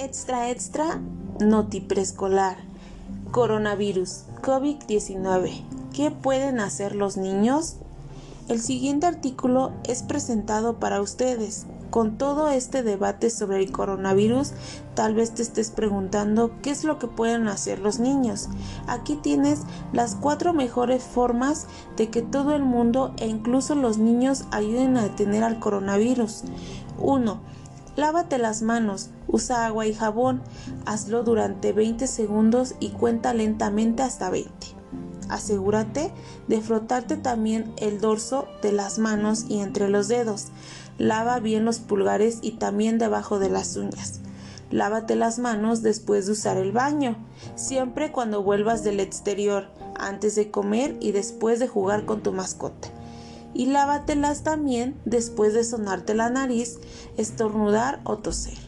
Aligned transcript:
Extra, 0.00 0.48
extra, 0.48 1.00
noti 1.40 1.80
preescolar. 1.80 2.56
Coronavirus, 3.32 4.26
COVID-19. 4.42 5.64
¿Qué 5.92 6.12
pueden 6.12 6.60
hacer 6.60 6.94
los 6.94 7.16
niños? 7.16 7.78
El 8.48 8.60
siguiente 8.60 9.06
artículo 9.06 9.72
es 9.82 10.04
presentado 10.04 10.78
para 10.78 11.00
ustedes. 11.00 11.66
Con 11.90 12.16
todo 12.16 12.48
este 12.48 12.84
debate 12.84 13.28
sobre 13.28 13.58
el 13.58 13.72
coronavirus, 13.72 14.52
tal 14.94 15.14
vez 15.14 15.34
te 15.34 15.42
estés 15.42 15.72
preguntando 15.72 16.52
qué 16.62 16.70
es 16.70 16.84
lo 16.84 17.00
que 17.00 17.08
pueden 17.08 17.48
hacer 17.48 17.80
los 17.80 17.98
niños. 17.98 18.48
Aquí 18.86 19.16
tienes 19.16 19.62
las 19.92 20.14
cuatro 20.14 20.52
mejores 20.52 21.02
formas 21.02 21.66
de 21.96 22.08
que 22.08 22.22
todo 22.22 22.54
el 22.54 22.62
mundo 22.62 23.14
e 23.16 23.26
incluso 23.26 23.74
los 23.74 23.98
niños 23.98 24.44
ayuden 24.52 24.96
a 24.96 25.02
detener 25.02 25.42
al 25.42 25.58
coronavirus. 25.58 26.44
1. 26.98 27.57
Lávate 27.98 28.38
las 28.38 28.62
manos, 28.62 29.10
usa 29.26 29.66
agua 29.66 29.84
y 29.88 29.92
jabón, 29.92 30.40
hazlo 30.86 31.24
durante 31.24 31.72
20 31.72 32.06
segundos 32.06 32.76
y 32.78 32.90
cuenta 32.90 33.34
lentamente 33.34 34.04
hasta 34.04 34.30
20. 34.30 34.52
Asegúrate 35.28 36.12
de 36.46 36.60
frotarte 36.60 37.16
también 37.16 37.72
el 37.76 38.00
dorso 38.00 38.46
de 38.62 38.70
las 38.70 39.00
manos 39.00 39.46
y 39.48 39.58
entre 39.58 39.88
los 39.88 40.06
dedos. 40.06 40.46
Lava 40.96 41.40
bien 41.40 41.64
los 41.64 41.80
pulgares 41.80 42.38
y 42.40 42.52
también 42.52 42.98
debajo 42.98 43.40
de 43.40 43.50
las 43.50 43.74
uñas. 43.76 44.20
Lávate 44.70 45.16
las 45.16 45.40
manos 45.40 45.82
después 45.82 46.26
de 46.26 46.32
usar 46.32 46.56
el 46.56 46.70
baño, 46.70 47.16
siempre 47.56 48.12
cuando 48.12 48.44
vuelvas 48.44 48.84
del 48.84 49.00
exterior, 49.00 49.70
antes 49.98 50.36
de 50.36 50.52
comer 50.52 50.96
y 51.00 51.10
después 51.10 51.58
de 51.58 51.66
jugar 51.66 52.04
con 52.04 52.22
tu 52.22 52.32
mascota. 52.32 52.90
Y 53.54 53.66
lávatelas 53.66 54.42
también 54.42 55.00
después 55.04 55.54
de 55.54 55.64
sonarte 55.64 56.14
la 56.14 56.30
nariz, 56.30 56.78
estornudar 57.16 58.00
o 58.04 58.18
toser. 58.18 58.58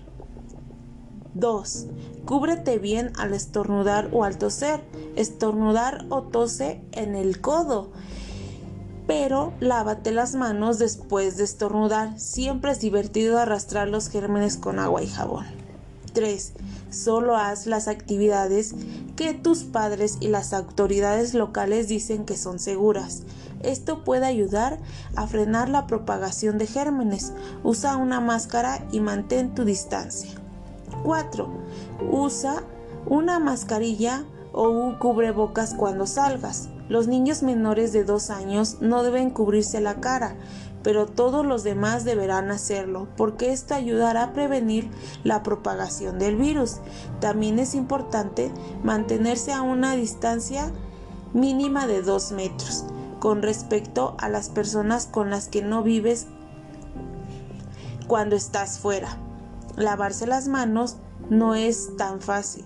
2. 1.34 1.86
Cúbrete 2.24 2.78
bien 2.78 3.12
al 3.18 3.34
estornudar 3.34 4.08
o 4.12 4.24
al 4.24 4.38
toser. 4.38 4.80
Estornudar 5.16 6.06
o 6.08 6.22
tose 6.22 6.82
en 6.92 7.14
el 7.14 7.40
codo 7.40 7.90
pero 9.10 9.52
lávate 9.58 10.12
las 10.12 10.36
manos 10.36 10.78
después 10.78 11.36
de 11.36 11.42
estornudar. 11.42 12.20
Siempre 12.20 12.70
es 12.70 12.78
divertido 12.78 13.40
arrastrar 13.40 13.88
los 13.88 14.08
gérmenes 14.08 14.56
con 14.56 14.78
agua 14.78 15.02
y 15.02 15.08
jabón. 15.08 15.59
3. 16.12 16.52
Solo 16.90 17.36
haz 17.36 17.66
las 17.66 17.88
actividades 17.88 18.74
que 19.16 19.34
tus 19.34 19.64
padres 19.64 20.18
y 20.20 20.28
las 20.28 20.52
autoridades 20.52 21.34
locales 21.34 21.88
dicen 21.88 22.24
que 22.24 22.36
son 22.36 22.58
seguras. 22.58 23.22
Esto 23.62 24.04
puede 24.04 24.26
ayudar 24.26 24.78
a 25.16 25.26
frenar 25.26 25.68
la 25.68 25.86
propagación 25.86 26.58
de 26.58 26.66
gérmenes. 26.66 27.32
Usa 27.62 27.96
una 27.96 28.20
máscara 28.20 28.86
y 28.90 29.00
mantén 29.00 29.54
tu 29.54 29.64
distancia. 29.64 30.30
4. 31.04 31.48
Usa 32.10 32.62
una 33.06 33.38
mascarilla 33.38 34.24
o 34.52 34.68
un 34.68 34.98
cubrebocas 34.98 35.74
cuando 35.74 36.06
salgas. 36.06 36.68
Los 36.90 37.06
niños 37.06 37.44
menores 37.44 37.92
de 37.92 38.02
2 38.02 38.30
años 38.30 38.78
no 38.80 39.04
deben 39.04 39.30
cubrirse 39.30 39.80
la 39.80 40.00
cara, 40.00 40.34
pero 40.82 41.06
todos 41.06 41.46
los 41.46 41.62
demás 41.62 42.04
deberán 42.04 42.50
hacerlo, 42.50 43.06
porque 43.16 43.52
esto 43.52 43.74
ayudará 43.74 44.24
a 44.24 44.32
prevenir 44.32 44.90
la 45.22 45.44
propagación 45.44 46.18
del 46.18 46.34
virus. 46.34 46.78
También 47.20 47.60
es 47.60 47.76
importante 47.76 48.50
mantenerse 48.82 49.52
a 49.52 49.62
una 49.62 49.94
distancia 49.94 50.72
mínima 51.32 51.86
de 51.86 52.02
2 52.02 52.32
metros 52.32 52.84
con 53.20 53.40
respecto 53.40 54.16
a 54.18 54.28
las 54.28 54.48
personas 54.48 55.06
con 55.06 55.30
las 55.30 55.46
que 55.46 55.62
no 55.62 55.84
vives 55.84 56.26
cuando 58.08 58.34
estás 58.34 58.80
fuera. 58.80 59.16
Lavarse 59.76 60.26
las 60.26 60.48
manos 60.48 60.96
no 61.28 61.54
es 61.54 61.96
tan 61.96 62.20
fácil 62.20 62.64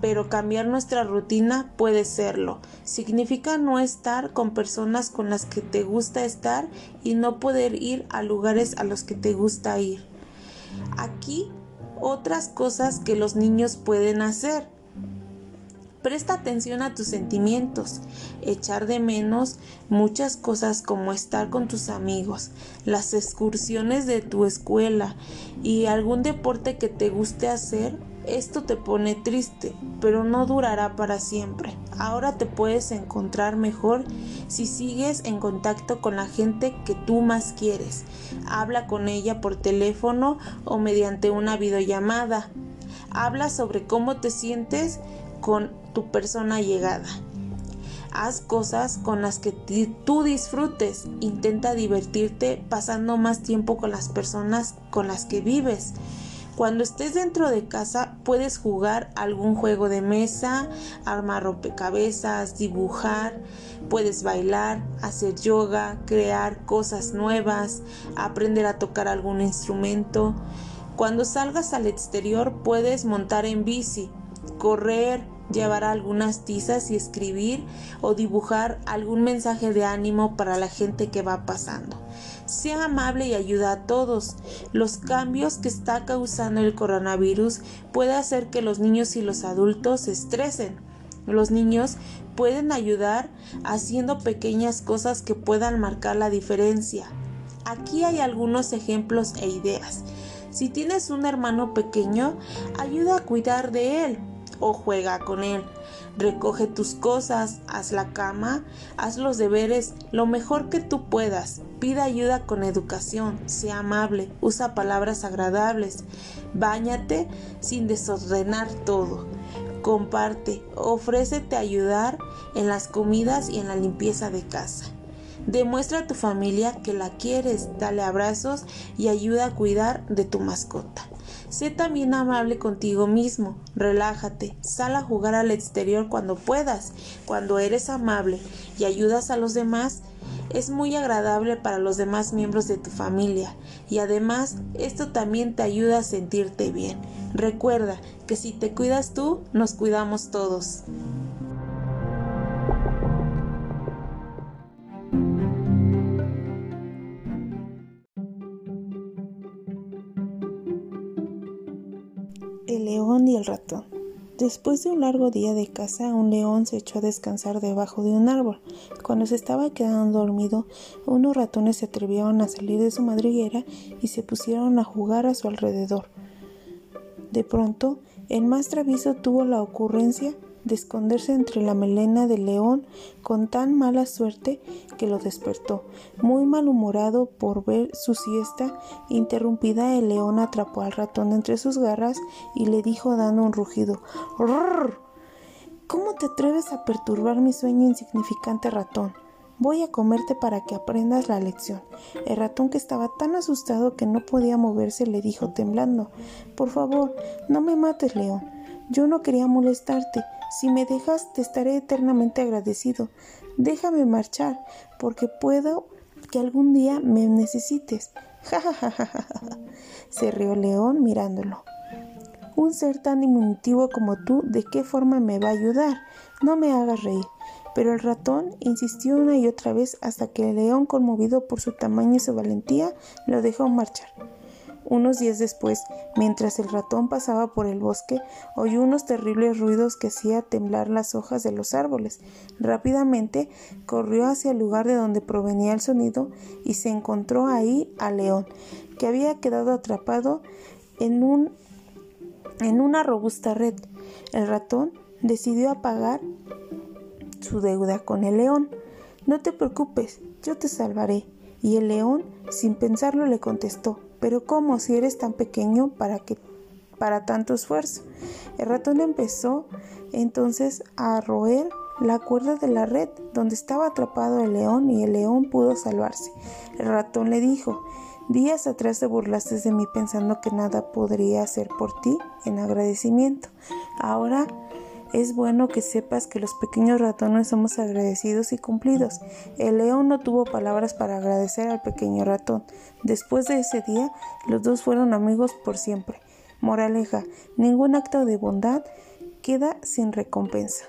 pero 0.00 0.28
cambiar 0.28 0.66
nuestra 0.66 1.04
rutina 1.04 1.72
puede 1.76 2.04
serlo. 2.04 2.60
Significa 2.84 3.58
no 3.58 3.78
estar 3.78 4.32
con 4.32 4.52
personas 4.52 5.10
con 5.10 5.30
las 5.30 5.46
que 5.46 5.60
te 5.60 5.82
gusta 5.82 6.24
estar 6.24 6.68
y 7.02 7.14
no 7.14 7.40
poder 7.40 7.80
ir 7.82 8.06
a 8.10 8.22
lugares 8.22 8.76
a 8.76 8.84
los 8.84 9.02
que 9.02 9.14
te 9.14 9.32
gusta 9.32 9.78
ir. 9.80 10.04
Aquí 10.96 11.50
otras 12.00 12.48
cosas 12.48 13.00
que 13.00 13.16
los 13.16 13.36
niños 13.36 13.76
pueden 13.76 14.22
hacer. 14.22 14.68
Presta 16.02 16.34
atención 16.34 16.82
a 16.82 16.94
tus 16.94 17.08
sentimientos, 17.08 18.00
echar 18.40 18.86
de 18.86 19.00
menos 19.00 19.58
muchas 19.88 20.36
cosas 20.36 20.80
como 20.80 21.12
estar 21.12 21.50
con 21.50 21.66
tus 21.66 21.88
amigos, 21.88 22.50
las 22.84 23.12
excursiones 23.12 24.06
de 24.06 24.20
tu 24.20 24.44
escuela 24.44 25.16
y 25.64 25.86
algún 25.86 26.22
deporte 26.22 26.78
que 26.78 26.88
te 26.88 27.08
guste 27.08 27.48
hacer 27.48 27.98
esto 28.26 28.64
te 28.64 28.76
pone 28.76 29.14
triste, 29.14 29.74
pero 30.00 30.24
no 30.24 30.46
durará 30.46 30.96
para 30.96 31.20
siempre. 31.20 31.76
Ahora 31.98 32.36
te 32.38 32.46
puedes 32.46 32.90
encontrar 32.90 33.56
mejor 33.56 34.04
si 34.48 34.66
sigues 34.66 35.22
en 35.24 35.38
contacto 35.38 36.00
con 36.00 36.16
la 36.16 36.26
gente 36.26 36.74
que 36.84 36.94
tú 36.94 37.20
más 37.20 37.54
quieres. 37.58 38.04
Habla 38.46 38.86
con 38.86 39.08
ella 39.08 39.40
por 39.40 39.56
teléfono 39.56 40.38
o 40.64 40.78
mediante 40.78 41.30
una 41.30 41.56
videollamada. 41.56 42.50
Habla 43.10 43.48
sobre 43.48 43.86
cómo 43.86 44.16
te 44.16 44.30
sientes 44.30 45.00
con 45.40 45.70
tu 45.94 46.10
persona 46.10 46.60
llegada. 46.60 47.08
Haz 48.12 48.40
cosas 48.40 48.98
con 49.02 49.20
las 49.20 49.38
que 49.38 49.52
tú 49.52 50.22
disfrutes. 50.22 51.06
Intenta 51.20 51.74
divertirte 51.74 52.64
pasando 52.68 53.18
más 53.18 53.42
tiempo 53.42 53.76
con 53.76 53.90
las 53.90 54.08
personas 54.08 54.74
con 54.90 55.06
las 55.06 55.26
que 55.26 55.40
vives. 55.42 55.92
Cuando 56.56 56.84
estés 56.84 57.12
dentro 57.12 57.50
de 57.50 57.68
casa 57.68 58.16
puedes 58.24 58.56
jugar 58.56 59.10
algún 59.14 59.54
juego 59.54 59.90
de 59.90 60.00
mesa, 60.00 60.70
armar 61.04 61.42
rompecabezas, 61.42 62.56
dibujar, 62.56 63.42
puedes 63.90 64.22
bailar, 64.22 64.82
hacer 65.02 65.34
yoga, 65.34 65.98
crear 66.06 66.64
cosas 66.64 67.12
nuevas, 67.12 67.82
aprender 68.16 68.64
a 68.64 68.78
tocar 68.78 69.06
algún 69.06 69.42
instrumento. 69.42 70.34
Cuando 70.96 71.26
salgas 71.26 71.74
al 71.74 71.86
exterior 71.86 72.62
puedes 72.64 73.04
montar 73.04 73.44
en 73.44 73.66
bici, 73.66 74.08
correr, 74.56 75.22
llevar 75.52 75.84
algunas 75.84 76.46
tizas 76.46 76.90
y 76.90 76.96
escribir 76.96 77.64
o 78.00 78.14
dibujar 78.14 78.80
algún 78.86 79.22
mensaje 79.22 79.74
de 79.74 79.84
ánimo 79.84 80.36
para 80.38 80.56
la 80.56 80.68
gente 80.68 81.08
que 81.08 81.20
va 81.20 81.44
pasando. 81.44 81.98
Sea 82.46 82.84
amable 82.84 83.26
y 83.26 83.34
ayuda 83.34 83.72
a 83.72 83.86
todos. 83.86 84.36
Los 84.72 84.98
cambios 84.98 85.58
que 85.58 85.68
está 85.68 86.04
causando 86.04 86.60
el 86.60 86.74
coronavirus 86.74 87.60
puede 87.92 88.14
hacer 88.14 88.48
que 88.50 88.62
los 88.62 88.78
niños 88.78 89.16
y 89.16 89.22
los 89.22 89.44
adultos 89.44 90.02
se 90.02 90.12
estresen. 90.12 90.76
Los 91.26 91.50
niños 91.50 91.96
pueden 92.36 92.70
ayudar 92.70 93.28
haciendo 93.64 94.18
pequeñas 94.18 94.80
cosas 94.80 95.22
que 95.22 95.34
puedan 95.34 95.80
marcar 95.80 96.16
la 96.16 96.30
diferencia. 96.30 97.06
Aquí 97.64 98.04
hay 98.04 98.20
algunos 98.20 98.72
ejemplos 98.72 99.34
e 99.40 99.48
ideas. 99.48 100.04
Si 100.50 100.68
tienes 100.68 101.10
un 101.10 101.26
hermano 101.26 101.74
pequeño, 101.74 102.38
ayuda 102.78 103.16
a 103.16 103.24
cuidar 103.24 103.72
de 103.72 104.04
él 104.04 104.18
o 104.60 104.72
juega 104.72 105.18
con 105.18 105.42
él. 105.42 105.62
Recoge 106.18 106.66
tus 106.66 106.94
cosas, 106.94 107.60
haz 107.68 107.92
la 107.92 108.12
cama, 108.12 108.64
haz 108.96 109.18
los 109.18 109.36
deberes 109.36 109.94
lo 110.12 110.26
mejor 110.26 110.68
que 110.68 110.80
tú 110.80 111.08
puedas. 111.08 111.60
Pide 111.78 112.00
ayuda 112.00 112.46
con 112.46 112.64
educación, 112.64 113.38
sea 113.46 113.80
amable, 113.80 114.30
usa 114.40 114.74
palabras 114.74 115.24
agradables. 115.24 116.04
Báñate 116.54 117.28
sin 117.60 117.86
desordenar 117.86 118.72
todo. 118.84 119.26
Comparte, 119.82 120.62
ofrécete 120.74 121.56
ayudar 121.56 122.18
en 122.54 122.66
las 122.66 122.88
comidas 122.88 123.50
y 123.50 123.58
en 123.58 123.68
la 123.68 123.76
limpieza 123.76 124.30
de 124.30 124.42
casa. 124.42 124.86
Demuestra 125.46 126.00
a 126.00 126.06
tu 126.08 126.14
familia 126.14 126.80
que 126.82 126.92
la 126.92 127.10
quieres, 127.10 127.68
dale 127.78 128.02
abrazos 128.02 128.64
y 128.98 129.08
ayuda 129.08 129.46
a 129.46 129.54
cuidar 129.54 130.04
de 130.08 130.24
tu 130.24 130.40
mascota. 130.40 131.06
Sé 131.48 131.70
también 131.70 132.12
amable 132.12 132.58
contigo 132.58 133.06
mismo, 133.06 133.56
relájate, 133.74 134.56
sal 134.60 134.96
a 134.96 135.02
jugar 135.02 135.34
al 135.34 135.50
exterior 135.50 136.08
cuando 136.08 136.34
puedas. 136.34 136.92
Cuando 137.24 137.58
eres 137.58 137.88
amable 137.88 138.40
y 138.78 138.84
ayudas 138.84 139.30
a 139.30 139.36
los 139.36 139.54
demás, 139.54 140.02
es 140.50 140.70
muy 140.70 140.96
agradable 140.96 141.56
para 141.56 141.78
los 141.78 141.96
demás 141.96 142.32
miembros 142.32 142.68
de 142.68 142.78
tu 142.78 142.90
familia 142.90 143.54
y 143.88 143.98
además 143.98 144.56
esto 144.74 145.12
también 145.12 145.54
te 145.54 145.62
ayuda 145.62 145.98
a 145.98 146.02
sentirte 146.02 146.72
bien. 146.72 146.98
Recuerda 147.34 148.00
que 148.26 148.36
si 148.36 148.52
te 148.52 148.72
cuidas 148.72 149.12
tú, 149.12 149.40
nos 149.52 149.74
cuidamos 149.74 150.30
todos. 150.30 150.82
Después 164.46 164.84
de 164.84 164.90
un 164.90 165.00
largo 165.00 165.32
día 165.32 165.54
de 165.54 165.66
caza, 165.66 166.14
un 166.14 166.30
león 166.30 166.66
se 166.66 166.76
echó 166.76 167.00
a 167.00 167.02
descansar 167.02 167.60
debajo 167.60 168.04
de 168.04 168.10
un 168.10 168.28
árbol. 168.28 168.60
Cuando 169.02 169.26
se 169.26 169.34
estaba 169.34 169.70
quedando 169.70 170.20
dormido, 170.20 170.66
unos 171.04 171.36
ratones 171.36 171.78
se 171.78 171.86
atrevieron 171.86 172.40
a 172.40 172.46
salir 172.46 172.78
de 172.78 172.92
su 172.92 173.02
madriguera 173.02 173.64
y 174.00 174.06
se 174.06 174.22
pusieron 174.22 174.78
a 174.78 174.84
jugar 174.84 175.26
a 175.26 175.34
su 175.34 175.48
alrededor. 175.48 176.10
De 177.32 177.42
pronto, 177.42 177.98
el 178.28 178.44
más 178.44 178.68
travieso 178.68 179.14
tuvo 179.14 179.44
la 179.44 179.60
ocurrencia 179.60 180.32
de 180.66 180.74
esconderse 180.74 181.32
entre 181.32 181.62
la 181.62 181.74
melena 181.74 182.26
del 182.26 182.44
león 182.44 182.86
con 183.22 183.48
tan 183.48 183.72
mala 183.72 184.04
suerte 184.04 184.60
que 184.98 185.06
lo 185.06 185.18
despertó. 185.18 185.84
Muy 186.20 186.44
malhumorado 186.44 187.26
por 187.26 187.64
ver 187.64 187.90
su 187.94 188.14
siesta 188.14 188.78
interrumpida, 189.08 189.94
el 189.94 190.08
león 190.08 190.40
atrapó 190.40 190.82
al 190.82 190.92
ratón 190.92 191.32
entre 191.32 191.56
sus 191.56 191.78
garras 191.78 192.18
y 192.56 192.66
le 192.66 192.82
dijo 192.82 193.16
dando 193.16 193.44
un 193.44 193.52
rugido 193.52 194.02
¿Cómo 195.86 196.14
te 196.14 196.26
atreves 196.26 196.72
a 196.72 196.84
perturbar 196.84 197.40
mi 197.40 197.52
sueño 197.52 197.86
insignificante 197.86 198.70
ratón? 198.70 199.14
Voy 199.58 199.84
a 199.84 199.92
comerte 199.92 200.34
para 200.34 200.64
que 200.64 200.74
aprendas 200.74 201.28
la 201.28 201.38
lección. 201.38 201.80
El 202.26 202.36
ratón, 202.36 202.70
que 202.70 202.76
estaba 202.76 203.08
tan 203.18 203.36
asustado 203.36 203.94
que 203.94 204.04
no 204.04 204.20
podía 204.26 204.56
moverse, 204.56 205.06
le 205.06 205.22
dijo 205.22 205.52
temblando 205.52 206.10
Por 206.56 206.70
favor, 206.70 207.14
no 207.48 207.60
me 207.60 207.76
mates, 207.76 208.16
león. 208.16 208.55
Yo 208.90 209.06
no 209.06 209.22
quería 209.22 209.46
molestarte. 209.46 210.24
Si 210.60 210.70
me 210.70 210.84
dejas, 210.84 211.32
te 211.32 211.42
estaré 211.42 211.76
eternamente 211.76 212.42
agradecido. 212.42 213.08
Déjame 213.56 214.04
marchar, 214.06 214.58
porque 214.98 215.28
puedo 215.28 215.88
que 216.30 216.38
algún 216.38 216.72
día 216.72 217.00
me 217.00 217.26
necesites. 217.26 218.12
Ja 218.46 218.60
ja 218.60 218.72
ja 218.72 218.90
ja 218.92 219.06
ja. 219.06 219.26
Se 220.08 220.30
rió 220.30 220.54
León 220.54 221.02
mirándolo. 221.02 221.64
Un 222.54 222.72
ser 222.72 222.98
tan 223.02 223.20
diminutivo 223.20 223.88
como 223.88 224.16
tú, 224.24 224.42
¿de 224.44 224.62
qué 224.62 224.84
forma 224.84 225.18
me 225.18 225.40
va 225.40 225.48
a 225.48 225.52
ayudar? 225.52 225.96
No 226.42 226.56
me 226.56 226.72
hagas 226.72 227.02
reír. 227.02 227.24
Pero 227.74 227.92
el 227.92 227.98
ratón 227.98 228.56
insistió 228.60 229.16
una 229.16 229.36
y 229.36 229.48
otra 229.48 229.72
vez 229.72 229.98
hasta 230.00 230.28
que 230.28 230.48
el 230.48 230.56
león, 230.56 230.86
conmovido 230.86 231.46
por 231.46 231.60
su 231.60 231.72
tamaño 231.72 232.14
y 232.14 232.20
su 232.20 232.34
valentía, 232.34 232.94
lo 233.26 233.42
dejó 233.42 233.68
marchar. 233.68 234.08
Unos 234.88 235.18
días 235.18 235.40
después, 235.40 235.82
mientras 236.16 236.60
el 236.60 236.68
ratón 236.68 237.08
pasaba 237.08 237.52
por 237.54 237.66
el 237.66 237.80
bosque, 237.80 238.20
oyó 238.54 238.82
unos 238.82 239.04
terribles 239.04 239.58
ruidos 239.58 239.96
que 239.96 240.06
hacía 240.06 240.42
temblar 240.42 240.88
las 240.88 241.16
hojas 241.16 241.42
de 241.42 241.50
los 241.50 241.74
árboles. 241.74 242.20
Rápidamente 242.60 243.48
corrió 243.84 244.26
hacia 244.26 244.52
el 244.52 244.58
lugar 244.58 244.86
de 244.86 244.94
donde 244.94 245.20
provenía 245.20 245.72
el 245.72 245.80
sonido 245.80 246.30
y 246.64 246.74
se 246.74 246.90
encontró 246.90 247.48
ahí 247.48 247.92
al 247.98 248.18
león, 248.18 248.46
que 248.96 249.08
había 249.08 249.40
quedado 249.40 249.72
atrapado 249.72 250.42
en 251.00 251.24
un 251.24 251.50
en 252.60 252.80
una 252.80 253.02
robusta 253.02 253.54
red. 253.54 253.74
El 254.32 254.46
ratón 254.46 254.92
decidió 255.20 255.70
apagar 255.70 256.20
su 257.40 257.60
deuda 257.60 257.98
con 257.98 258.22
el 258.22 258.36
león. 258.36 258.70
No 259.26 259.40
te 259.40 259.52
preocupes, 259.52 260.20
yo 260.44 260.56
te 260.56 260.68
salvaré. 260.68 261.26
Y 261.60 261.76
el 261.76 261.88
león, 261.88 262.24
sin 262.50 262.76
pensarlo, 262.76 263.26
le 263.26 263.40
contestó 263.40 263.98
pero 264.26 264.44
¿cómo 264.44 264.80
si 264.80 264.96
eres 264.96 265.18
tan 265.18 265.34
pequeño 265.34 265.86
para 265.86 266.18
que 266.18 266.36
para 266.98 267.26
tanto 267.26 267.54
esfuerzo? 267.54 268.02
El 268.58 268.66
ratón 268.66 269.00
empezó 269.00 269.66
entonces 270.12 270.82
a 270.96 271.20
roer 271.20 271.68
la 272.00 272.18
cuerda 272.18 272.56
de 272.56 272.66
la 272.66 272.86
red 272.86 273.08
donde 273.34 273.54
estaba 273.54 273.86
atrapado 273.86 274.42
el 274.42 274.52
león 274.52 274.90
y 274.90 275.04
el 275.04 275.12
león 275.12 275.48
pudo 275.48 275.76
salvarse. 275.76 276.32
El 276.76 276.86
ratón 276.86 277.30
le 277.30 277.40
dijo 277.40 277.84
Días 278.28 278.66
atrás 278.66 278.98
te 278.98 279.06
burlaste 279.06 279.60
de 279.60 279.70
mí 279.70 279.86
pensando 279.94 280.40
que 280.40 280.50
nada 280.50 280.90
podría 280.90 281.44
hacer 281.44 281.68
por 281.78 282.00
ti 282.00 282.18
en 282.44 282.58
agradecimiento. 282.58 283.48
Ahora 284.00 284.48
es 285.16 285.34
bueno 285.34 285.68
que 285.68 285.80
sepas 285.80 286.26
que 286.26 286.40
los 286.40 286.52
pequeños 286.56 287.00
ratones 287.00 287.48
somos 287.48 287.78
agradecidos 287.78 288.52
y 288.52 288.58
cumplidos. 288.58 289.22
El 289.56 289.78
león 289.78 290.08
no 290.08 290.20
tuvo 290.20 290.44
palabras 290.44 290.92
para 290.92 291.16
agradecer 291.16 291.68
al 291.68 291.80
pequeño 291.80 292.26
ratón. 292.26 292.64
Después 293.02 293.46
de 293.46 293.60
ese 293.60 293.80
día, 293.80 294.12
los 294.46 294.62
dos 294.62 294.82
fueron 294.82 295.14
amigos 295.14 295.54
por 295.64 295.78
siempre. 295.78 296.20
Moraleja, 296.60 297.24
ningún 297.56 297.94
acto 297.94 298.26
de 298.26 298.36
bondad 298.36 298.84
queda 299.40 299.78
sin 299.80 300.12
recompensa. 300.12 300.84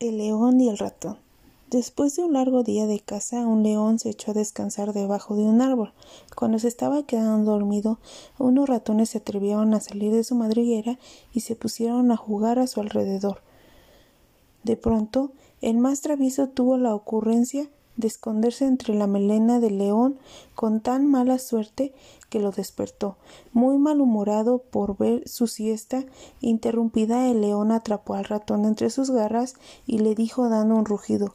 El 0.00 0.16
león 0.16 0.62
y 0.62 0.70
el 0.70 0.78
ratón. 0.78 1.27
Después 1.70 2.16
de 2.16 2.24
un 2.24 2.32
largo 2.32 2.62
día 2.62 2.86
de 2.86 2.98
caza, 2.98 3.46
un 3.46 3.62
león 3.62 3.98
se 3.98 4.08
echó 4.08 4.30
a 4.30 4.34
descansar 4.34 4.94
debajo 4.94 5.36
de 5.36 5.42
un 5.42 5.60
árbol. 5.60 5.92
Cuando 6.34 6.58
se 6.58 6.66
estaba 6.66 7.02
quedando 7.02 7.52
dormido, 7.52 7.98
unos 8.38 8.70
ratones 8.70 9.10
se 9.10 9.18
atrevieron 9.18 9.74
a 9.74 9.80
salir 9.80 10.10
de 10.14 10.24
su 10.24 10.34
madriguera 10.34 10.98
y 11.30 11.40
se 11.40 11.56
pusieron 11.56 12.10
a 12.10 12.16
jugar 12.16 12.58
a 12.58 12.66
su 12.66 12.80
alrededor. 12.80 13.42
De 14.62 14.78
pronto, 14.78 15.32
el 15.60 15.76
más 15.76 16.00
travieso 16.00 16.48
tuvo 16.48 16.78
la 16.78 16.94
ocurrencia 16.94 17.68
de 17.98 18.06
esconderse 18.06 18.64
entre 18.64 18.94
la 18.94 19.06
melena 19.06 19.60
del 19.60 19.76
león 19.76 20.18
con 20.54 20.80
tan 20.80 21.06
mala 21.06 21.38
suerte 21.38 21.92
que 22.30 22.38
lo 22.38 22.52
despertó. 22.52 23.16
Muy 23.52 23.76
malhumorado 23.76 24.58
por 24.58 24.96
ver 24.96 25.28
su 25.28 25.46
siesta 25.46 26.04
interrumpida, 26.40 27.28
el 27.28 27.42
león 27.42 27.72
atrapó 27.72 28.14
al 28.14 28.24
ratón 28.24 28.64
entre 28.64 28.88
sus 28.88 29.10
garras 29.10 29.54
y 29.84 29.98
le 29.98 30.14
dijo 30.14 30.48
dando 30.48 30.76
un 30.76 30.86
rugido 30.86 31.34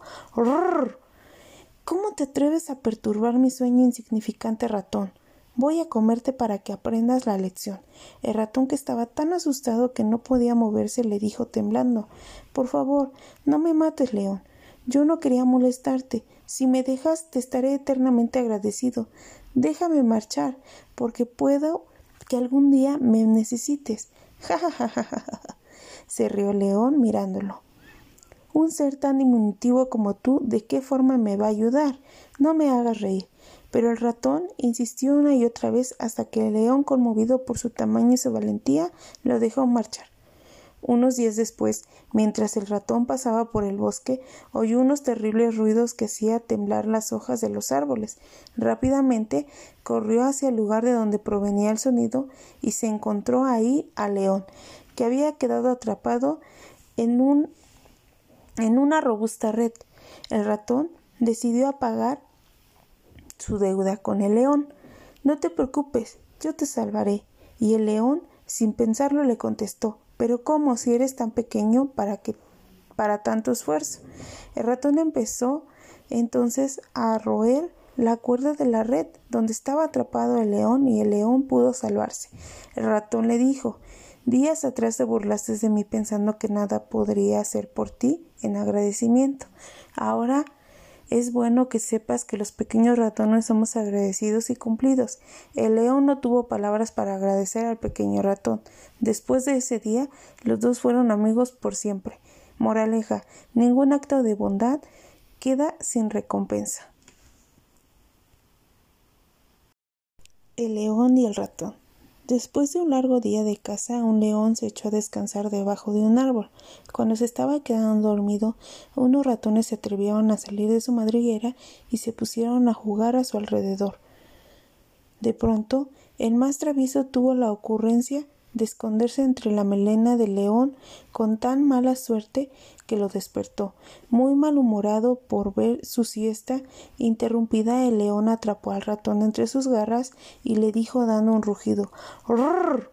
¿Cómo 1.86 2.14
te 2.16 2.24
atreves 2.24 2.70
a 2.70 2.80
perturbar 2.80 3.38
mi 3.38 3.52
sueño 3.52 3.84
insignificante 3.84 4.70
ratón? 4.70 5.12
Voy 5.56 5.82
a 5.82 5.90
comerte 5.90 6.32
para 6.32 6.58
que 6.60 6.72
aprendas 6.72 7.28
la 7.28 7.38
lección. 7.38 7.82
El 8.22 8.36
ratón, 8.36 8.68
que 8.68 8.76
estaba 8.76 9.06
tan 9.06 9.34
asustado 9.34 9.94
que 9.94 10.04
no 10.04 10.20
podía 10.20 10.56
moverse, 10.56 11.04
le 11.04 11.20
dijo 11.20 11.46
temblando 11.46 12.08
Por 12.54 12.68
favor, 12.68 13.12
no 13.46 13.60
me 13.60 13.74
mates, 13.74 14.14
león. 14.14 14.42
Yo 14.86 15.06
no 15.06 15.20
quería 15.20 15.46
molestarte. 15.46 16.24
Si 16.46 16.68
me 16.68 16.84
dejas, 16.84 17.30
te 17.32 17.40
estaré 17.40 17.74
eternamente 17.74 18.40
agradecido. 18.40 19.08
Déjame 19.54 20.04
marchar, 20.04 20.58
porque 20.96 21.26
puedo 21.26 21.86
que 22.28 22.38
algún 22.38 22.72
día 22.72 22.98
me 22.98 23.24
necesites. 23.24 24.10
Ja 24.44 24.58
ja 24.58 24.70
ja 24.72 24.90
ja 24.90 25.04
ja. 25.04 25.58
Se 26.08 26.28
rió 26.28 26.52
león 26.52 27.00
mirándolo. 27.00 27.62
Un 28.52 28.72
ser 28.72 28.98
tan 28.98 29.20
diminutivo 29.20 29.90
como 29.90 30.16
tú, 30.16 30.42
¿de 30.44 30.66
qué 30.66 30.82
forma 30.82 31.18
me 31.18 31.38
va 31.38 31.46
a 31.46 31.50
ayudar? 31.50 31.98
No 32.40 32.54
me 32.54 32.70
hagas 32.70 33.00
reír. 33.00 33.28
Pero 33.72 33.90
el 33.90 33.98
ratón 33.98 34.44
insistió 34.58 35.16
una 35.16 35.34
y 35.34 35.46
otra 35.46 35.72
vez 35.72 35.96
hasta 35.98 36.26
que 36.26 36.48
el 36.48 36.54
león, 36.54 36.84
conmovido 36.84 37.46
por 37.46 37.58
su 37.58 37.70
tamaño 37.70 38.14
y 38.14 38.18
su 38.18 38.32
valentía, 38.32 38.92
lo 39.24 39.40
dejó 39.40 39.66
marchar. 39.66 40.13
Unos 40.86 41.16
días 41.16 41.38
después, 41.38 41.86
mientras 42.12 42.58
el 42.58 42.68
ratón 42.68 43.06
pasaba 43.06 43.52
por 43.52 43.64
el 43.64 43.78
bosque, 43.78 44.22
oyó 44.52 44.82
unos 44.82 45.02
terribles 45.02 45.56
ruidos 45.56 45.94
que 45.94 46.06
hacía 46.06 46.42
temblar 46.42 46.88
las 46.88 47.14
hojas 47.14 47.40
de 47.40 47.48
los 47.48 47.72
árboles. 47.72 48.18
Rápidamente 48.58 49.48
corrió 49.84 50.26
hacia 50.26 50.50
el 50.50 50.58
lugar 50.58 50.84
de 50.84 50.92
donde 50.92 51.20
provenía 51.20 51.72
el 51.72 51.78
sonido 51.78 52.28
y 52.62 52.72
se 52.72 52.88
encontró 52.88 53.46
ahí 53.46 53.90
al 53.96 54.16
león, 54.16 54.46
que 54.98 55.06
había 55.06 55.38
quedado 55.38 55.70
atrapado 55.72 56.42
en 56.98 57.22
un 57.22 57.50
en 58.58 58.78
una 58.78 59.00
robusta 59.00 59.54
red. 59.54 59.72
El 60.30 60.44
ratón 60.44 60.92
decidió 61.20 61.70
apagar 61.70 62.22
su 63.38 63.58
deuda 63.58 63.96
con 63.96 64.22
el 64.22 64.36
león. 64.36 64.68
No 65.24 65.40
te 65.40 65.50
preocupes, 65.50 66.18
yo 66.42 66.54
te 66.54 66.66
salvaré. 66.66 67.24
Y 67.58 67.76
el 67.76 67.86
león, 67.86 68.22
sin 68.46 68.74
pensarlo, 68.74 69.24
le 69.24 69.38
contestó 69.38 69.98
pero 70.18 70.44
¿cómo 70.44 70.78
si 70.78 70.94
eres 70.94 71.16
tan 71.16 71.32
pequeño 71.32 71.88
para 71.88 72.18
que 72.18 72.36
para 72.96 73.24
tanto 73.24 73.52
esfuerzo? 73.52 74.00
El 74.56 74.64
ratón 74.64 75.00
empezó 75.00 75.66
entonces 76.10 76.82
a 76.94 77.18
roer 77.18 77.74
la 77.96 78.18
cuerda 78.18 78.54
de 78.54 78.66
la 78.66 78.84
red 78.84 79.08
donde 79.30 79.54
estaba 79.54 79.86
atrapado 79.86 80.42
el 80.42 80.52
león 80.52 80.88
y 80.88 81.02
el 81.02 81.12
león 81.12 81.44
pudo 81.44 81.74
salvarse. 81.74 82.30
El 82.76 82.86
ratón 82.86 83.28
le 83.28 83.38
dijo 83.38 83.78
Días 84.26 84.64
atrás 84.64 84.96
te 84.96 85.04
burlaste 85.04 85.58
de 85.58 85.70
mí 85.70 85.84
pensando 85.84 86.38
que 86.38 86.48
nada 86.48 86.86
podría 86.86 87.42
hacer 87.42 87.70
por 87.70 87.90
ti 87.90 88.26
en 88.42 88.56
agradecimiento. 88.56 89.48
Ahora 89.96 90.46
es 91.14 91.32
bueno 91.32 91.70
que 91.70 91.78
sepas 91.78 92.26
que 92.26 92.38
los 92.38 92.52
pequeños 92.52 92.98
ratones 92.98 93.46
somos 93.46 93.76
agradecidos 93.76 94.50
y 94.50 94.56
cumplidos. 94.56 95.20
El 95.54 95.76
león 95.76 96.08
no 96.08 96.18
tuvo 96.18 96.48
palabras 96.48 96.92
para 96.92 97.14
agradecer 97.14 97.68
al 97.68 97.78
pequeño 97.78 98.24
ratón. 98.24 98.62
Después 99.00 99.46
de 99.46 99.58
ese 99.58 99.78
día, 99.78 100.10
los 100.42 100.60
dos 100.60 100.80
fueron 100.80 101.12
amigos 101.12 101.52
por 101.52 101.76
siempre. 101.76 102.18
Moraleja, 102.58 103.24
ningún 103.54 103.94
acto 103.94 104.24
de 104.24 104.34
bondad 104.34 104.82
queda 105.38 105.76
sin 105.80 106.10
recompensa. 106.10 106.92
El 110.56 110.74
león 110.74 111.16
y 111.16 111.28
el 111.28 111.36
ratón. 111.36 111.83
Después 112.28 112.72
de 112.72 112.80
un 112.80 112.92
largo 112.92 113.20
día 113.20 113.44
de 113.44 113.58
caza, 113.58 114.02
un 114.02 114.22
león 114.22 114.56
se 114.56 114.68
echó 114.68 114.88
a 114.88 114.92
descansar 114.92 115.50
debajo 115.50 115.92
de 115.92 116.00
un 116.00 116.18
árbol. 116.18 116.50
Cuando 116.94 117.18
se 117.18 117.26
estaba 117.26 117.60
quedando 117.60 118.08
dormido, 118.08 118.56
unos 118.96 119.26
ratones 119.26 119.68
se 119.68 119.76
atrevieron 119.76 120.32
a 120.32 120.38
salir 120.38 120.70
de 120.70 120.80
su 120.80 120.94
madriguera 120.94 121.58
y 121.90 121.98
se 121.98 122.14
pusieron 122.14 122.70
a 122.70 122.74
jugar 122.74 123.18
a 123.18 123.26
su 123.26 123.38
alrededor. 123.38 124.00
De 125.20 125.34
pronto, 125.34 125.90
el 126.18 126.36
más 126.36 126.60
travieso 126.60 127.06
tuvo 127.06 127.34
la 127.34 127.52
ocurrencia 127.52 128.26
de 128.54 128.66
esconderse 128.66 129.24
entre 129.24 129.52
la 129.52 129.64
melena 129.64 130.18
del 130.18 130.36
león 130.36 130.76
con 131.12 131.38
tan 131.38 131.68
mala 131.68 131.96
suerte 131.96 132.52
que 132.86 132.98
lo 132.98 133.08
despertó. 133.08 133.74
Muy 134.10 134.36
malhumorado 134.36 135.16
por 135.16 135.54
ver 135.54 135.86
su 135.86 136.04
siesta 136.04 136.62
interrumpida, 136.98 137.86
el 137.88 137.98
león 137.98 138.30
atrapó 138.30 138.72
al 138.72 138.82
ratón 138.82 139.22
entre 139.22 139.48
sus 139.48 139.68
garras 139.68 140.12
y 140.44 140.56
le 140.56 140.72
dijo 140.72 141.06
dando 141.06 141.34
un 141.34 141.42
rugido 141.42 141.92
«Rrrr. 142.28 142.92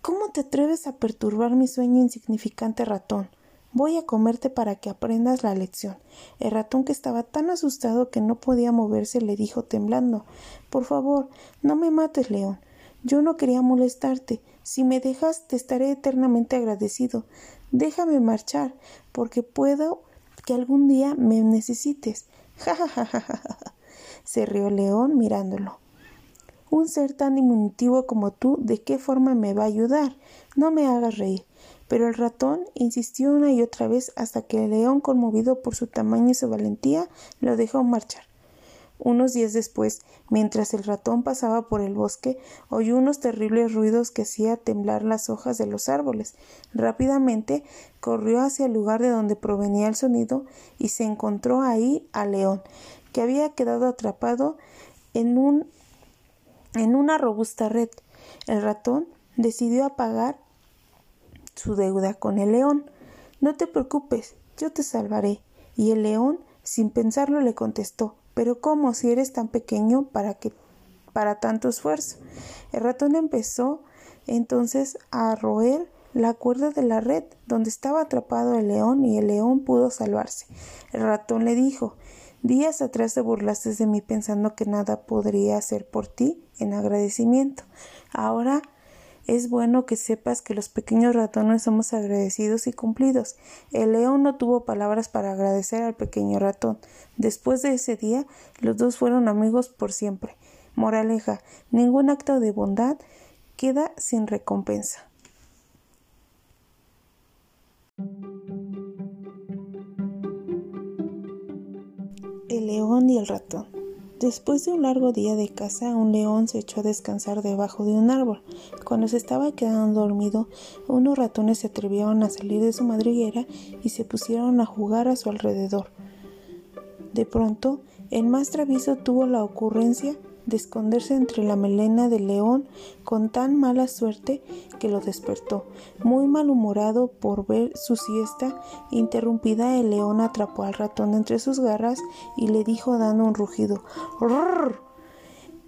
¿Cómo 0.00 0.30
te 0.30 0.40
atreves 0.40 0.86
a 0.86 0.96
perturbar 0.96 1.56
mi 1.56 1.66
sueño 1.66 2.00
insignificante 2.00 2.84
ratón? 2.84 3.28
Voy 3.72 3.98
a 3.98 4.06
comerte 4.06 4.48
para 4.48 4.76
que 4.76 4.88
aprendas 4.88 5.42
la 5.42 5.54
lección. 5.54 5.98
El 6.38 6.52
ratón, 6.52 6.84
que 6.84 6.92
estaba 6.92 7.22
tan 7.22 7.50
asustado 7.50 8.08
que 8.08 8.22
no 8.22 8.36
podía 8.36 8.72
moverse, 8.72 9.20
le 9.20 9.36
dijo 9.36 9.64
temblando 9.64 10.24
Por 10.70 10.84
favor, 10.84 11.28
no 11.60 11.76
me 11.76 11.90
mates, 11.90 12.30
león. 12.30 12.58
Yo 13.04 13.22
no 13.22 13.36
quería 13.36 13.62
molestarte. 13.62 14.40
Si 14.62 14.84
me 14.84 15.00
dejas, 15.00 15.46
te 15.46 15.56
estaré 15.56 15.90
eternamente 15.90 16.56
agradecido. 16.56 17.24
Déjame 17.70 18.18
marchar, 18.20 18.74
porque 19.12 19.42
puedo 19.42 20.02
que 20.44 20.54
algún 20.54 20.88
día 20.88 21.14
me 21.14 21.40
necesites. 21.42 22.26
Ja 22.58 22.74
ja 22.74 22.88
ja 22.88 23.04
ja 23.04 23.20
ja. 23.20 23.74
Se 24.24 24.44
rió 24.44 24.68
león 24.68 25.16
mirándolo. 25.16 25.78
Un 26.70 26.88
ser 26.88 27.14
tan 27.14 27.36
diminutivo 27.36 28.06
como 28.06 28.32
tú, 28.32 28.58
¿de 28.60 28.82
qué 28.82 28.98
forma 28.98 29.34
me 29.34 29.54
va 29.54 29.62
a 29.62 29.66
ayudar? 29.66 30.16
No 30.54 30.70
me 30.70 30.86
hagas 30.86 31.16
reír. 31.16 31.44
Pero 31.88 32.08
el 32.08 32.14
ratón 32.14 32.64
insistió 32.74 33.32
una 33.32 33.52
y 33.52 33.62
otra 33.62 33.88
vez 33.88 34.12
hasta 34.16 34.42
que 34.42 34.64
el 34.64 34.70
león, 34.70 35.00
conmovido 35.00 35.62
por 35.62 35.74
su 35.74 35.86
tamaño 35.86 36.30
y 36.30 36.34
su 36.34 36.48
valentía, 36.48 37.08
lo 37.40 37.56
dejó 37.56 37.82
marchar. 37.84 38.27
Unos 38.98 39.32
días 39.32 39.52
después, 39.52 40.00
mientras 40.28 40.74
el 40.74 40.82
ratón 40.82 41.22
pasaba 41.22 41.68
por 41.68 41.80
el 41.80 41.94
bosque, 41.94 42.38
oyó 42.68 42.96
unos 42.96 43.20
terribles 43.20 43.72
ruidos 43.72 44.10
que 44.10 44.22
hacía 44.22 44.56
temblar 44.56 45.04
las 45.04 45.30
hojas 45.30 45.56
de 45.56 45.66
los 45.66 45.88
árboles. 45.88 46.34
Rápidamente 46.74 47.62
corrió 48.00 48.40
hacia 48.40 48.66
el 48.66 48.72
lugar 48.72 49.00
de 49.00 49.10
donde 49.10 49.36
provenía 49.36 49.86
el 49.86 49.94
sonido 49.94 50.44
y 50.78 50.88
se 50.88 51.04
encontró 51.04 51.62
ahí 51.62 52.08
al 52.12 52.32
león, 52.32 52.62
que 53.12 53.20
había 53.20 53.50
quedado 53.50 53.86
atrapado 53.86 54.56
en 55.14 55.38
un 55.38 55.66
en 56.74 56.94
una 56.94 57.18
robusta 57.18 57.68
red. 57.68 57.88
El 58.46 58.62
ratón 58.62 59.06
decidió 59.36 59.84
apagar 59.84 60.38
su 61.54 61.76
deuda 61.76 62.14
con 62.14 62.38
el 62.38 62.52
león. 62.52 62.90
No 63.40 63.54
te 63.54 63.66
preocupes, 63.66 64.34
yo 64.56 64.70
te 64.70 64.82
salvaré. 64.82 65.40
Y 65.76 65.92
el 65.92 66.02
león, 66.02 66.40
sin 66.62 66.90
pensarlo, 66.90 67.40
le 67.40 67.54
contestó 67.54 68.16
Pero 68.38 68.60
cómo 68.60 68.94
si 68.94 69.10
eres 69.10 69.32
tan 69.32 69.48
pequeño 69.48 70.04
para 70.12 70.34
que 70.34 70.52
para 71.12 71.40
tanto 71.40 71.68
esfuerzo. 71.68 72.18
El 72.70 72.82
ratón 72.82 73.16
empezó 73.16 73.82
entonces 74.28 74.96
a 75.10 75.34
roer 75.34 75.90
la 76.14 76.34
cuerda 76.34 76.70
de 76.70 76.82
la 76.82 77.00
red 77.00 77.24
donde 77.48 77.68
estaba 77.68 78.02
atrapado 78.02 78.54
el 78.54 78.68
león 78.68 79.04
y 79.04 79.18
el 79.18 79.26
león 79.26 79.64
pudo 79.64 79.90
salvarse. 79.90 80.46
El 80.92 81.00
ratón 81.00 81.44
le 81.44 81.56
dijo 81.56 81.96
Días 82.44 82.80
atrás 82.80 83.14
te 83.14 83.22
burlaste 83.22 83.74
de 83.74 83.86
mí 83.86 84.02
pensando 84.02 84.54
que 84.54 84.66
nada 84.66 85.00
podría 85.00 85.58
hacer 85.58 85.84
por 85.90 86.06
ti 86.06 86.40
en 86.60 86.74
agradecimiento. 86.74 87.64
Ahora 88.12 88.62
es 89.28 89.50
bueno 89.50 89.84
que 89.84 89.96
sepas 89.96 90.40
que 90.40 90.54
los 90.54 90.70
pequeños 90.70 91.14
ratones 91.14 91.62
somos 91.62 91.92
agradecidos 91.92 92.66
y 92.66 92.72
cumplidos. 92.72 93.36
El 93.72 93.92
león 93.92 94.22
no 94.22 94.36
tuvo 94.36 94.64
palabras 94.64 95.10
para 95.10 95.32
agradecer 95.32 95.82
al 95.82 95.94
pequeño 95.94 96.38
ratón. 96.38 96.78
Después 97.18 97.60
de 97.60 97.74
ese 97.74 97.94
día, 97.94 98.26
los 98.60 98.78
dos 98.78 98.96
fueron 98.96 99.28
amigos 99.28 99.68
por 99.68 99.92
siempre. 99.92 100.34
Moraleja, 100.74 101.42
ningún 101.70 102.08
acto 102.08 102.40
de 102.40 102.52
bondad 102.52 102.96
queda 103.56 103.92
sin 103.98 104.26
recompensa. 104.26 105.06
El 112.48 112.66
león 112.66 113.10
y 113.10 113.18
el 113.18 113.26
ratón. 113.26 113.77
Después 114.20 114.64
de 114.64 114.72
un 114.72 114.82
largo 114.82 115.12
día 115.12 115.36
de 115.36 115.48
caza, 115.48 115.94
un 115.94 116.10
león 116.10 116.48
se 116.48 116.58
echó 116.58 116.80
a 116.80 116.82
descansar 116.82 117.40
debajo 117.40 117.84
de 117.84 117.92
un 117.92 118.10
árbol. 118.10 118.42
Cuando 118.84 119.06
se 119.06 119.16
estaba 119.16 119.52
quedando 119.52 120.00
dormido, 120.00 120.48
unos 120.88 121.16
ratones 121.16 121.58
se 121.58 121.68
atrevieron 121.68 122.24
a 122.24 122.30
salir 122.30 122.60
de 122.60 122.72
su 122.72 122.82
madriguera 122.82 123.46
y 123.80 123.90
se 123.90 124.04
pusieron 124.04 124.60
a 124.60 124.66
jugar 124.66 125.06
a 125.06 125.14
su 125.14 125.30
alrededor. 125.30 125.92
De 127.12 127.26
pronto, 127.26 127.80
el 128.10 128.26
más 128.26 128.50
travieso 128.50 128.96
tuvo 128.96 129.24
la 129.26 129.44
ocurrencia 129.44 130.16
de 130.48 130.56
esconderse 130.56 131.14
entre 131.14 131.44
la 131.44 131.56
melena 131.56 132.08
del 132.08 132.26
león 132.26 132.66
con 133.04 133.28
tan 133.28 133.54
mala 133.54 133.86
suerte 133.86 134.42
que 134.78 134.88
lo 134.88 135.00
despertó. 135.00 135.66
Muy 136.02 136.26
malhumorado 136.26 137.08
por 137.08 137.46
ver 137.46 137.72
su 137.76 137.96
siesta 137.96 138.60
interrumpida, 138.90 139.76
el 139.76 139.90
león 139.90 140.20
atrapó 140.20 140.62
al 140.62 140.72
ratón 140.72 141.12
entre 141.12 141.38
sus 141.38 141.60
garras 141.60 142.00
y 142.36 142.48
le 142.48 142.64
dijo 142.64 142.98
dando 142.98 143.24
un 143.24 143.34
rugido 143.34 143.84
«Rrrr. 144.20 144.80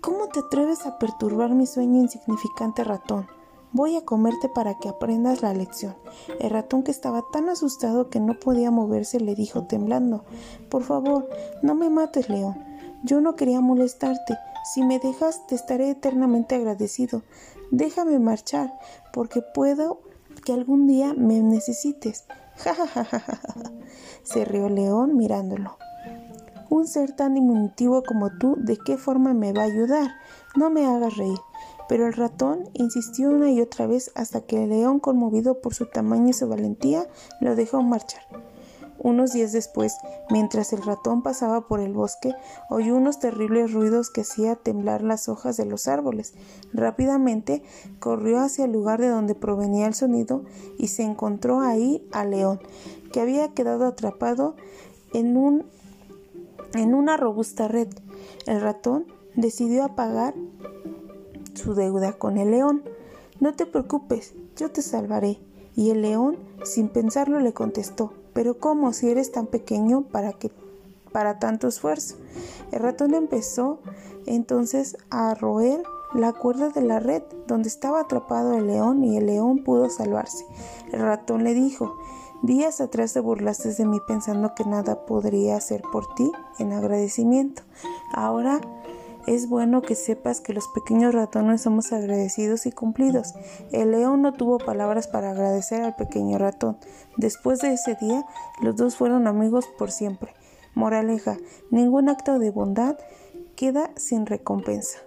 ¿Cómo 0.00 0.28
te 0.28 0.40
atreves 0.40 0.86
a 0.86 0.98
perturbar 0.98 1.50
mi 1.50 1.66
sueño 1.66 2.00
insignificante 2.00 2.84
ratón? 2.84 3.26
Voy 3.72 3.96
a 3.96 4.04
comerte 4.04 4.48
para 4.48 4.78
que 4.78 4.88
aprendas 4.88 5.42
la 5.42 5.52
lección. 5.52 5.94
El 6.40 6.50
ratón, 6.50 6.82
que 6.82 6.90
estaba 6.90 7.22
tan 7.32 7.50
asustado 7.50 8.08
que 8.08 8.18
no 8.18 8.34
podía 8.34 8.70
moverse, 8.70 9.20
le 9.20 9.34
dijo 9.34 9.66
temblando 9.66 10.24
Por 10.70 10.82
favor, 10.82 11.28
no 11.62 11.74
me 11.74 11.90
mates, 11.90 12.30
león. 12.30 12.56
Yo 13.04 13.20
no 13.20 13.36
quería 13.36 13.60
molestarte. 13.60 14.38
Si 14.64 14.82
me 14.82 14.98
dejas, 14.98 15.46
te 15.46 15.54
estaré 15.54 15.90
eternamente 15.90 16.54
agradecido. 16.54 17.22
Déjame 17.70 18.18
marchar, 18.18 18.72
porque 19.12 19.42
puedo 19.42 20.00
que 20.44 20.52
algún 20.52 20.86
día 20.86 21.14
me 21.14 21.40
necesites. 21.40 22.24
Ja 22.56 22.74
ja 22.74 22.86
ja 22.86 23.04
ja 23.04 23.20
ja. 23.20 23.40
Se 24.22 24.44
rió 24.44 24.68
león 24.68 25.16
mirándolo. 25.16 25.78
Un 26.68 26.86
ser 26.86 27.12
tan 27.12 27.34
diminutivo 27.34 28.02
como 28.02 28.36
tú, 28.38 28.54
¿de 28.58 28.76
qué 28.76 28.98
forma 28.98 29.32
me 29.32 29.52
va 29.54 29.62
a 29.62 29.64
ayudar? 29.64 30.10
No 30.56 30.68
me 30.68 30.86
hagas 30.86 31.16
reír. 31.16 31.38
Pero 31.88 32.06
el 32.06 32.12
ratón 32.12 32.68
insistió 32.74 33.30
una 33.30 33.50
y 33.50 33.60
otra 33.60 33.86
vez 33.86 34.12
hasta 34.14 34.42
que 34.42 34.62
el 34.62 34.70
león, 34.70 35.00
conmovido 35.00 35.60
por 35.60 35.74
su 35.74 35.86
tamaño 35.86 36.28
y 36.28 36.32
su 36.34 36.48
valentía, 36.48 37.08
lo 37.40 37.56
dejó 37.56 37.82
marchar. 37.82 38.22
Unos 39.02 39.32
días 39.32 39.52
después, 39.52 39.96
mientras 40.28 40.74
el 40.74 40.82
ratón 40.82 41.22
pasaba 41.22 41.66
por 41.66 41.80
el 41.80 41.94
bosque, 41.94 42.34
oyó 42.68 42.94
unos 42.94 43.18
terribles 43.18 43.72
ruidos 43.72 44.10
que 44.10 44.20
hacía 44.20 44.56
temblar 44.56 45.00
las 45.00 45.30
hojas 45.30 45.56
de 45.56 45.64
los 45.64 45.88
árboles. 45.88 46.34
Rápidamente 46.74 47.62
corrió 47.98 48.40
hacia 48.40 48.66
el 48.66 48.72
lugar 48.72 49.00
de 49.00 49.08
donde 49.08 49.34
provenía 49.34 49.86
el 49.86 49.94
sonido 49.94 50.44
y 50.76 50.88
se 50.88 51.02
encontró 51.02 51.60
ahí 51.60 52.06
al 52.12 52.32
león, 52.32 52.60
que 53.10 53.20
había 53.20 53.54
quedado 53.54 53.86
atrapado 53.86 54.54
en 55.14 55.38
un 55.38 55.64
en 56.74 56.94
una 56.94 57.16
robusta 57.16 57.68
red. 57.68 57.88
El 58.46 58.60
ratón 58.60 59.06
decidió 59.34 59.84
apagar 59.84 60.34
su 61.54 61.74
deuda 61.74 62.12
con 62.12 62.36
el 62.36 62.50
león. 62.50 62.82
No 63.40 63.54
te 63.54 63.64
preocupes, 63.64 64.34
yo 64.56 64.70
te 64.70 64.82
salvaré. 64.82 65.40
Y 65.74 65.90
el 65.90 66.02
león, 66.02 66.36
sin 66.64 66.88
pensarlo, 66.90 67.40
le 67.40 67.54
contestó 67.54 68.12
pero 68.40 68.58
¿cómo 68.58 68.94
si 68.94 69.10
eres 69.10 69.32
tan 69.32 69.44
pequeño 69.44 70.00
para 70.00 70.32
que 70.32 70.50
para 71.12 71.38
tanto 71.38 71.68
esfuerzo? 71.68 72.16
El 72.72 72.80
ratón 72.80 73.12
empezó 73.12 73.80
entonces 74.24 74.96
a 75.10 75.34
roer 75.34 75.82
la 76.14 76.32
cuerda 76.32 76.70
de 76.70 76.80
la 76.80 77.00
red 77.00 77.22
donde 77.46 77.68
estaba 77.68 78.00
atrapado 78.00 78.56
el 78.56 78.66
león 78.66 79.04
y 79.04 79.18
el 79.18 79.26
león 79.26 79.62
pudo 79.62 79.90
salvarse. 79.90 80.46
El 80.90 81.00
ratón 81.00 81.44
le 81.44 81.52
dijo 81.52 81.98
Días 82.40 82.80
atrás 82.80 83.12
te 83.12 83.20
burlaste 83.20 83.74
de 83.74 83.84
mí 83.84 83.98
pensando 84.08 84.54
que 84.54 84.64
nada 84.64 85.04
podría 85.04 85.56
hacer 85.56 85.82
por 85.92 86.14
ti 86.14 86.32
en 86.58 86.72
agradecimiento. 86.72 87.60
Ahora 88.14 88.62
es 89.26 89.48
bueno 89.48 89.82
que 89.82 89.94
sepas 89.94 90.40
que 90.40 90.52
los 90.52 90.68
pequeños 90.68 91.14
ratones 91.14 91.62
somos 91.62 91.92
agradecidos 91.92 92.66
y 92.66 92.72
cumplidos. 92.72 93.34
El 93.72 93.92
león 93.92 94.22
no 94.22 94.32
tuvo 94.32 94.58
palabras 94.58 95.08
para 95.08 95.30
agradecer 95.30 95.82
al 95.82 95.96
pequeño 95.96 96.38
ratón. 96.38 96.78
Después 97.16 97.60
de 97.60 97.72
ese 97.72 97.96
día, 98.00 98.24
los 98.62 98.76
dos 98.76 98.96
fueron 98.96 99.26
amigos 99.26 99.66
por 99.78 99.90
siempre. 99.90 100.34
Moraleja, 100.74 101.36
ningún 101.70 102.08
acto 102.08 102.38
de 102.38 102.50
bondad 102.50 102.96
queda 103.56 103.90
sin 103.96 104.26
recompensa. 104.26 104.98